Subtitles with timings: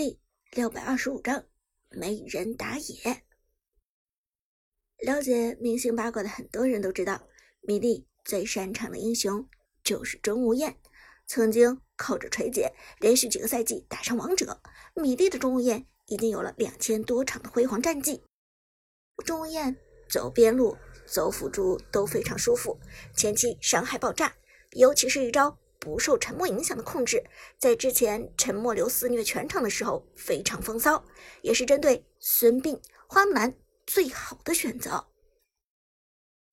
[0.00, 0.18] 第
[0.52, 1.44] 六百二十五章
[1.90, 3.22] 没人打野。
[4.96, 7.28] 了解明星八卦的很多人都知道，
[7.60, 9.46] 米粒最擅长的英雄
[9.84, 10.80] 就是钟无艳。
[11.26, 14.62] 曾经靠着锤姐，连续几个赛季打上王者，
[14.94, 18.24] 米粒的钟无艳已经有了两千多场的辉煌战绩。
[19.26, 19.76] 钟无艳
[20.08, 22.80] 走边路、走辅助都非常舒服，
[23.14, 24.34] 前期伤害爆炸，
[24.70, 25.59] 尤其是一招。
[25.80, 27.24] 不受沉默影响的控制，
[27.58, 31.02] 在之前沉默流肆虐全场的时候非常风骚，
[31.40, 35.08] 也是针对孙膑、花木兰最好的选择。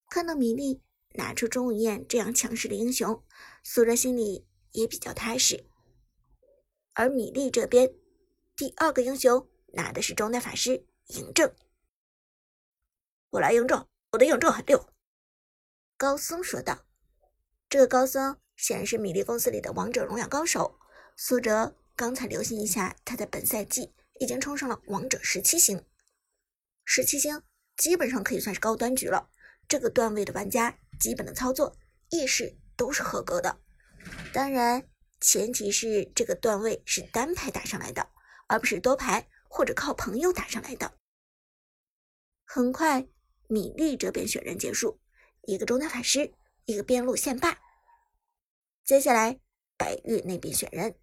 [0.08, 0.80] 看到米粒
[1.12, 3.22] 拿出钟无艳这样强势的英雄，
[3.62, 5.68] 苏哲心里也比较踏实。
[6.94, 7.94] 而米粒这边，
[8.56, 11.54] 第二个英雄拿的是中单法师嬴政。
[13.28, 14.88] 我来嬴政，我的嬴政很溜。
[15.98, 16.86] 高僧说道
[17.68, 20.78] ：“这个高僧。”显然是米粒公司里的王者荣耀高手
[21.16, 21.74] 苏哲。
[21.96, 25.84] 刚才留心一下，他在本赛季已经冲上了王者十七星。
[26.84, 27.42] 十七星
[27.76, 29.28] 基本上可以算是高端局了。
[29.66, 31.76] 这个段位的玩家，基本的操作
[32.10, 33.60] 意识都是合格的。
[34.32, 34.88] 当然，
[35.20, 38.10] 前提是这个段位是单排打上来的，
[38.46, 40.92] 而不是多排或者靠朋友打上来的。
[42.44, 43.08] 很快，
[43.48, 45.00] 米粒这边选人结束，
[45.42, 46.32] 一个中单法师，
[46.64, 47.58] 一个边路线霸。
[48.88, 49.38] 接下来，
[49.76, 50.98] 白玉那边选人，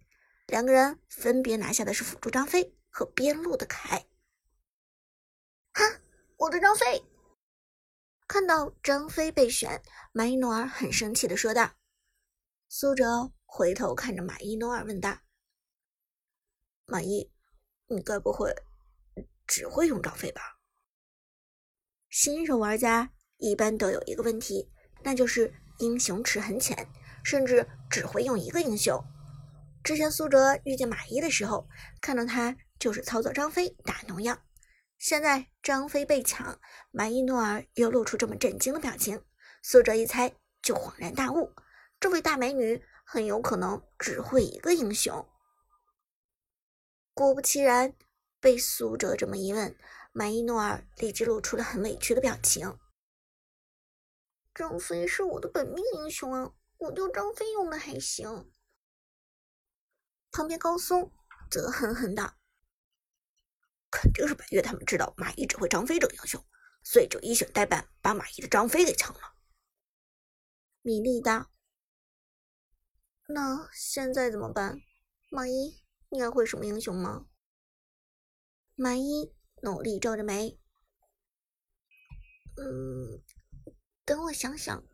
[0.48, 4.08] 两个人分别拿下的是辅助张飞和边路的凯。
[5.72, 6.00] 哈，
[6.36, 7.04] 我的张飞！
[8.26, 9.80] 看到张飞被选，
[10.12, 11.76] 马伊诺尔很生气的说道。
[12.68, 15.20] 苏哲回头看着马伊诺尔问道
[16.86, 17.30] ：“马伊，
[17.86, 18.52] 你该不会
[19.46, 20.58] 只会用张飞吧？”
[22.10, 24.72] 新手玩家一般都有一个问题，
[25.04, 26.88] 那就是英雄池很浅。
[27.26, 29.04] 甚至只会用一个英雄。
[29.82, 31.68] 之前苏哲遇见马伊的时候，
[32.00, 34.38] 看到他就是操作张飞打农药。
[34.96, 36.60] 现在张飞被抢，
[36.92, 39.24] 马伊诺尔又露出这么震惊的表情，
[39.60, 41.52] 苏哲一猜就恍然大悟：
[41.98, 45.28] 这位大美女很有可能只会一个英雄。
[47.12, 47.92] 果不其然，
[48.38, 49.76] 被苏哲这么一问，
[50.12, 52.78] 马伊诺尔立即露出了很委屈的表情。
[54.54, 56.52] 张飞是我的本命英雄啊！
[56.78, 58.52] 我就张飞用的还行，
[60.30, 61.10] 旁边高松
[61.50, 62.36] 则狠狠道
[63.90, 66.44] ：“肯定是白月他们知道马懿只会张飞这个英雄，
[66.82, 69.20] 所以就一选代办，把马懿的张飞给抢了。”
[70.82, 71.50] 米粒道
[73.28, 74.78] ：“那现在怎么办？
[75.30, 77.26] 马一，你还会什么英雄吗？”
[78.76, 80.60] 马伊努力皱着眉
[82.58, 83.24] ：“嗯，
[84.04, 84.86] 等我想想。”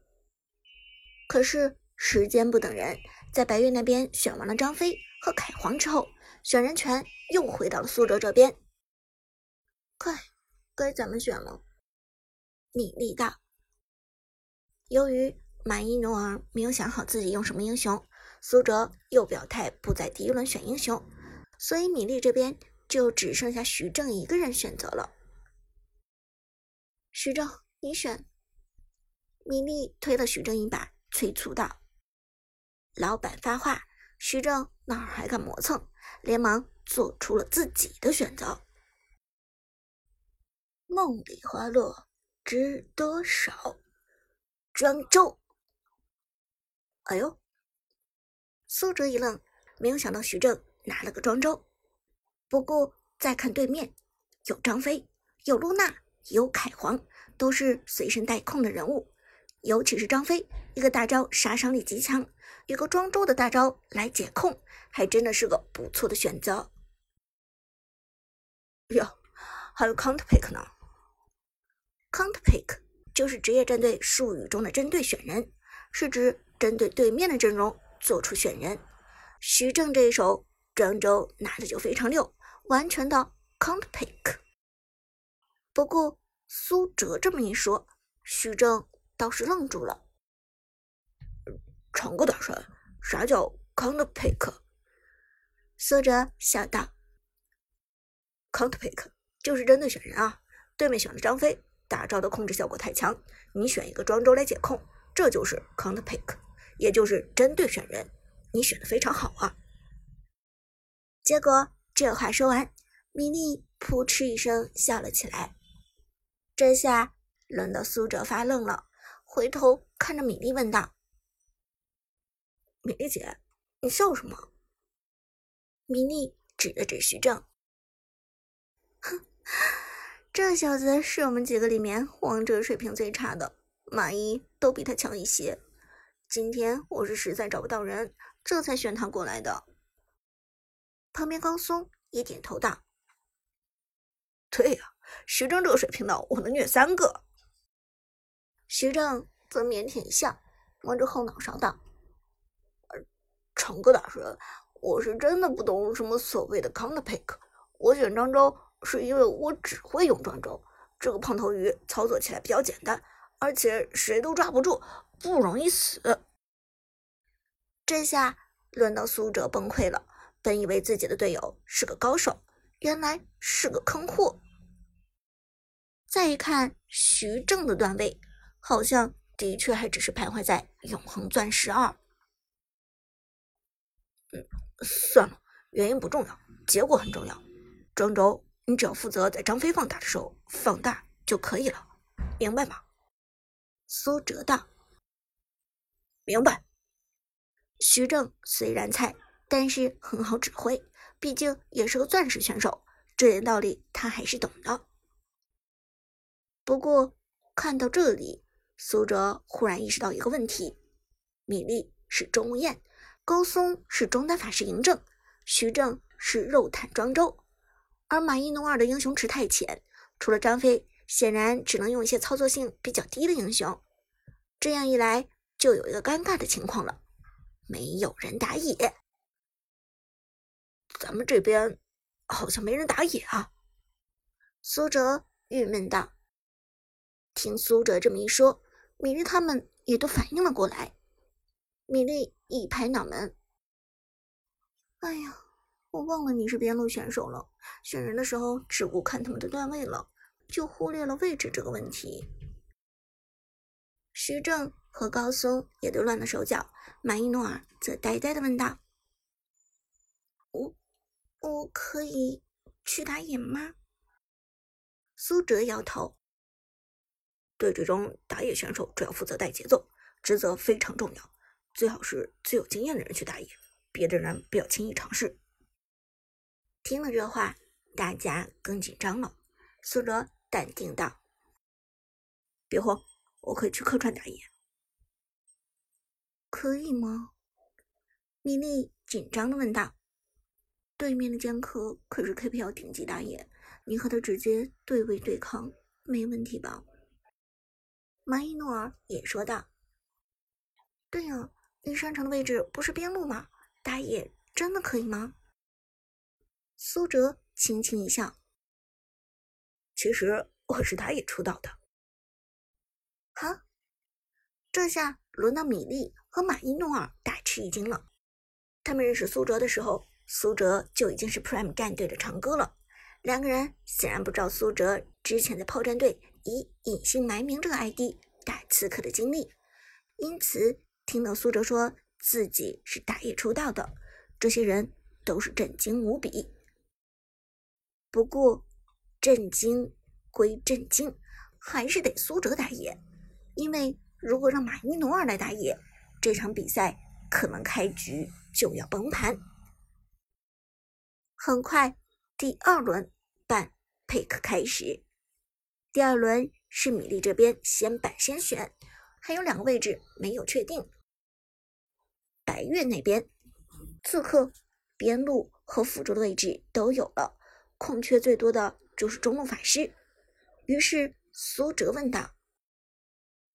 [1.32, 2.98] 可是时间不等人，
[3.32, 6.06] 在白月那边选完了张飞和凯皇之后，
[6.42, 8.54] 选人权又回到了苏哲这边。
[9.96, 10.14] 快，
[10.74, 11.64] 该咱们选了。
[12.72, 13.40] 米粒道。
[14.88, 15.34] 由于
[15.64, 18.06] 马伊努尔没有想好自己用什么英雄，
[18.42, 21.02] 苏哲又表态不在第一轮选英雄，
[21.58, 25.10] 所以米粒这边就只剩下徐正一个人选择了。
[27.10, 27.48] 徐正，
[27.80, 28.26] 你选。
[29.46, 30.91] 米粒推了徐正一把。
[31.12, 31.82] 催促道
[32.96, 33.84] ：“老板发话，
[34.18, 35.88] 徐正哪还敢磨蹭，
[36.22, 38.66] 连忙做出了自己的选择。
[40.86, 42.08] 梦里花落
[42.44, 43.76] 知多少，
[44.72, 45.38] 庄周。
[47.04, 47.38] 哎呦！”
[48.66, 49.38] 苏哲一愣，
[49.78, 51.68] 没有想到徐正拿了个庄周。
[52.48, 53.94] 不过再看对面，
[54.46, 55.06] 有张飞，
[55.44, 56.98] 有露娜，有凯皇，
[57.36, 59.11] 都是随身带控的人物。
[59.62, 62.28] 尤其是张飞，一个大招杀伤力极强，
[62.66, 66.72] 有个庄周的大招来解控，还真的是个不错的选择。
[68.88, 69.18] 哟，
[69.74, 70.66] 还有 count pick 呢
[72.10, 72.80] ？count pick
[73.14, 75.52] 就是职业战队术语中的针对选人，
[75.92, 78.76] 是指针对对面的阵容做出选人。
[79.40, 80.44] 徐正这一手
[80.74, 82.34] 庄周拿的就非常溜，
[82.64, 84.38] 完全的 count pick。
[85.72, 86.18] 不过
[86.48, 87.86] 苏哲这么一说，
[88.24, 88.88] 徐正。
[89.22, 90.04] 倒是愣住了，
[91.92, 92.60] 长个点声，
[93.00, 94.52] 啥叫 count pick？
[95.78, 96.88] 苏哲笑道
[98.50, 100.42] ：“count pick 就是针对选人啊，
[100.76, 103.16] 对面选了张飞，大招的控制效果太强，
[103.54, 104.84] 你选一个庄周来解控，
[105.14, 106.36] 这就是 count pick，
[106.78, 108.10] 也就是针对选人，
[108.52, 109.56] 你选的非常好啊。”
[111.22, 112.72] 结果这话说完，
[113.12, 115.54] 米粒扑哧一声笑了起来，
[116.56, 117.14] 这下
[117.46, 118.88] 轮到苏哲发愣了。
[119.34, 120.94] 回头看着米粒问道
[122.84, 123.38] ：“米粒姐，
[123.80, 124.52] 你笑什么？”
[125.88, 127.42] 米粒指了指徐正
[129.00, 129.24] ：“哼，
[130.34, 135.58] 这小子是我们几个里面王者水平最差的，马一都比他强一些。
[136.28, 138.14] 今天我是实在找不到人，
[138.44, 139.64] 这才选他过来的。”
[141.14, 142.82] 旁边高松也点头道
[144.52, 144.92] ：“对呀，
[145.26, 147.24] 徐峥这个水平的，我能虐三个。”
[148.74, 150.40] 徐正则腼腆一笑，
[150.80, 151.78] 摸着后脑勺道
[153.54, 154.38] ：“长哥大神。”
[154.80, 157.36] 我是真的不懂什么所谓的 counter pick，
[157.78, 160.64] 我选庄周是因为我只会用庄周，
[160.98, 163.04] 这个胖头鱼操作起来比较简单，
[163.38, 164.82] 而且谁都抓不住，
[165.20, 166.24] 不容易死。
[167.84, 168.38] 这下
[168.70, 170.06] 轮到苏哲崩溃了，
[170.40, 172.42] 本以为自己的队友是个高手，
[172.78, 174.40] 原来是个坑货。
[176.08, 178.18] 再一看徐正的段位，
[178.62, 181.94] 好像的确还只是徘徊在永恒钻石二。
[184.32, 184.46] 嗯。
[184.84, 187.40] 算了，原因不重要，结果很重要。
[187.94, 191.86] 庄周，你只要负责在张飞放大的时候放大就可以了，
[192.40, 192.82] 明白吗？
[193.86, 194.66] 苏哲道
[196.26, 196.64] ：“明白。”
[197.78, 199.14] 徐正虽然菜，
[199.46, 200.82] 但是很好指挥，
[201.20, 202.84] 毕竟也是个钻石选手，
[203.16, 204.88] 这点道理他还是懂的。
[206.64, 207.16] 不过
[207.54, 208.44] 看到这里，
[208.84, 210.76] 苏哲忽然意识到一个问题：
[211.44, 212.82] 米粒是钟无艳。
[213.24, 215.00] 高松是中单法师嬴政，
[215.44, 217.38] 徐正是肉坦庄周，
[218.08, 219.84] 而马一农二的英雄池太浅，
[220.18, 223.80] 除了张飞，显然只能用一些操作性比较低的英雄。
[224.58, 227.00] 这样一来，就有一个尴尬的情况了，
[227.68, 228.74] 没有人打野。
[230.98, 231.78] 咱们这边
[232.26, 233.52] 好像没人打野啊！
[234.60, 236.14] 苏哲郁闷道。
[237.32, 238.60] 听苏哲这么一说，
[239.02, 240.96] 米粒他们也都反应了过来。
[241.86, 243.36] 米粒一拍脑门
[245.00, 245.36] ：“哎呀，
[245.90, 247.50] 我忘了你是边路选手了。
[247.82, 250.08] 选人的时候只顾看他们的段位了，
[250.46, 252.24] 就忽略了位置这个问题。”
[254.14, 256.70] 徐正和高松也都乱了手脚，
[257.02, 258.78] 马伊诺尔则呆呆的问道
[260.52, 260.76] ：“我，
[261.40, 262.40] 我可以
[262.84, 263.74] 去打野吗？”
[265.16, 266.16] 苏哲摇头
[267.56, 269.90] ：“对这种打野选手，主要负责带节奏，
[270.22, 271.30] 职责非常重要。”
[271.74, 273.48] 最好是最有经验的人去打野，
[273.90, 275.38] 别的人不要轻易尝试。
[276.82, 277.56] 听了这话，
[277.96, 279.38] 大家更紧张了。
[279.82, 281.22] 苏哲淡定道
[282.68, 283.00] ：“别慌，
[283.40, 284.38] 我可以去客串打野。”
[286.50, 287.30] 可以吗？
[288.42, 289.96] 米粒紧张的问道。
[290.98, 293.48] 对面的剑客可是 KPL 顶级打野，
[293.84, 295.72] 你和他直接对位对抗，
[296.04, 296.84] 没问题吧？
[298.24, 299.68] 马伊诺尔也说道
[301.10, 301.50] ：“对呀。”
[301.84, 303.48] 你擅长的位置不是边路吗？
[303.82, 305.34] 打野真的可以吗？
[306.76, 308.38] 苏哲轻轻一笑
[309.96, 311.68] ：“其实我是打野出道的。”
[313.34, 313.66] 哈，
[314.70, 318.06] 这下轮到米粒和马伊诺尔大吃一惊了。
[318.84, 322.76] 他们认识苏哲的时候，苏哲就已经是 Prime 战队的长歌了。
[323.22, 329.52] 两个人显然不知道苏哲之前在炮战队以隐姓埋名这个 ID 打刺客的经历，
[330.16, 330.82] 因此。
[331.04, 333.92] 听到苏哲说自己是打野出道的，
[334.38, 334.92] 这些人
[335.24, 336.54] 都是震惊无比。
[338.08, 338.64] 不过，
[339.20, 339.92] 震惊
[340.30, 341.18] 归震惊，
[341.58, 342.96] 还是得苏哲打野，
[343.56, 345.76] 因为如果让马伊努尔来打野，
[346.20, 346.96] 这场比赛
[347.28, 349.36] 可能开局就要崩盘。
[351.34, 351.96] 很快，
[352.38, 353.10] 第二轮
[353.48, 353.72] 半
[354.06, 355.04] pick 开始。
[355.92, 358.74] 第二轮是米粒这边先板先选。
[359.24, 360.90] 还有两个位置没有确定。
[362.44, 363.30] 白月那边，
[364.02, 364.52] 刺客、
[364.96, 367.38] 边路和辅助的位置都有了，
[367.78, 369.94] 空缺最多的就是中路法师。
[370.66, 372.34] 于是苏哲问道：“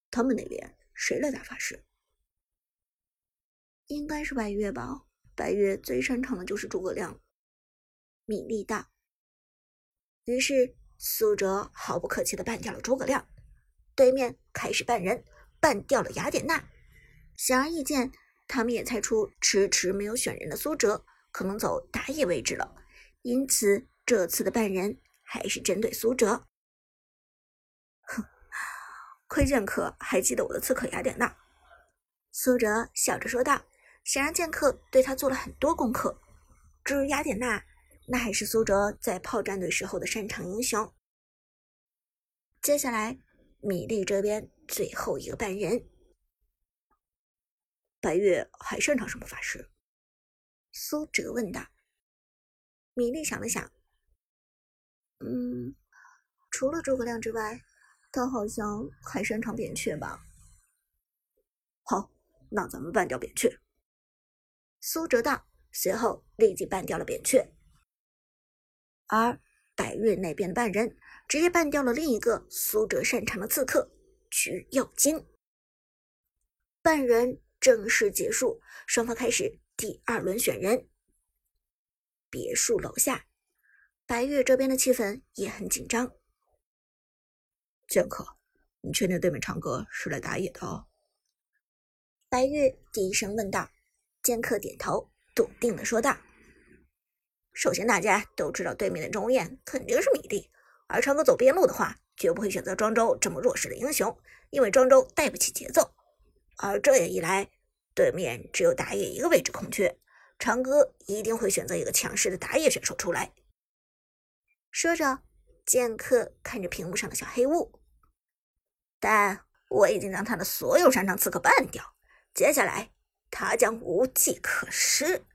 [0.09, 1.83] 他们那边谁来打法师
[3.87, 7.21] ？”“应该是白月吧，白月最擅长的就是诸葛亮。”
[8.23, 8.87] 米粒道。
[10.23, 13.27] 于是苏哲毫不客气的办掉了诸葛亮，
[13.95, 15.23] 对面开始办人。
[15.59, 16.63] 办掉了雅典娜，
[17.35, 18.11] 显而易见，
[18.47, 22.75] 他们也猜出迟迟没有选人的苏哲可能走打野位置了，
[23.23, 26.45] 因此这次的办人还是针对苏哲。
[28.01, 28.23] 哼，
[29.27, 31.35] 亏剑客还记得我的刺客雅典娜。
[32.31, 33.63] 苏哲笑着说道，
[34.03, 36.21] 显然剑客对他做了很多功课。
[36.85, 37.65] 至于雅典娜，
[38.09, 40.93] 那还是苏哲在炮战队时候的擅长英雄。
[42.61, 43.19] 接下来，
[43.59, 44.49] 米粒这边。
[44.67, 45.87] 最后一个半人，
[48.01, 49.71] 白月还擅长什么法师？
[50.73, 51.65] 苏哲问道。
[52.93, 53.71] 米莉想了想，
[55.19, 55.73] 嗯，
[56.51, 57.61] 除了诸葛亮之外，
[58.11, 60.21] 他好像还擅长扁鹊吧？
[61.83, 62.11] 好，
[62.49, 63.57] 那咱们办掉扁鹊。
[64.81, 67.56] 苏哲道，随后立即办掉了扁鹊。
[69.07, 69.39] 而
[69.75, 70.97] 白月那边的半人
[71.27, 73.91] 直接办掉了另一个苏哲擅长的刺客
[74.29, 75.25] 橘右京。
[76.81, 80.87] 半人正式结束，双方开始第二轮选人。
[82.29, 83.25] 别墅楼下，
[84.05, 86.13] 白月这边的气氛也很紧张。
[87.87, 88.37] 剑客，
[88.81, 90.87] 你确定对面长歌是来打野的哦？
[92.29, 93.69] 白月低声问道。
[94.23, 96.17] 剑客点头，笃定的说道
[97.57, 100.51] ：“首先，大家都知道对面的钟无艳肯定是米粒，
[100.85, 104.15] 而长歌走边路的话，绝不会选择庄周这么弱势的英雄，
[104.51, 105.95] 因为庄周带不起节奏。
[106.57, 107.49] 而这样一来，
[107.95, 109.97] 对面只有打野一个位置空缺。”
[110.37, 113.33] 长歌一定会选择一个强势的打野选手出来。
[114.69, 115.23] 说着，
[115.65, 117.81] 剑客看着屏幕上的小黑雾。
[118.99, 121.83] 但我已经将他的所有擅长刺客办掉，
[122.35, 122.91] 接下来
[123.31, 125.25] 他将无计可施。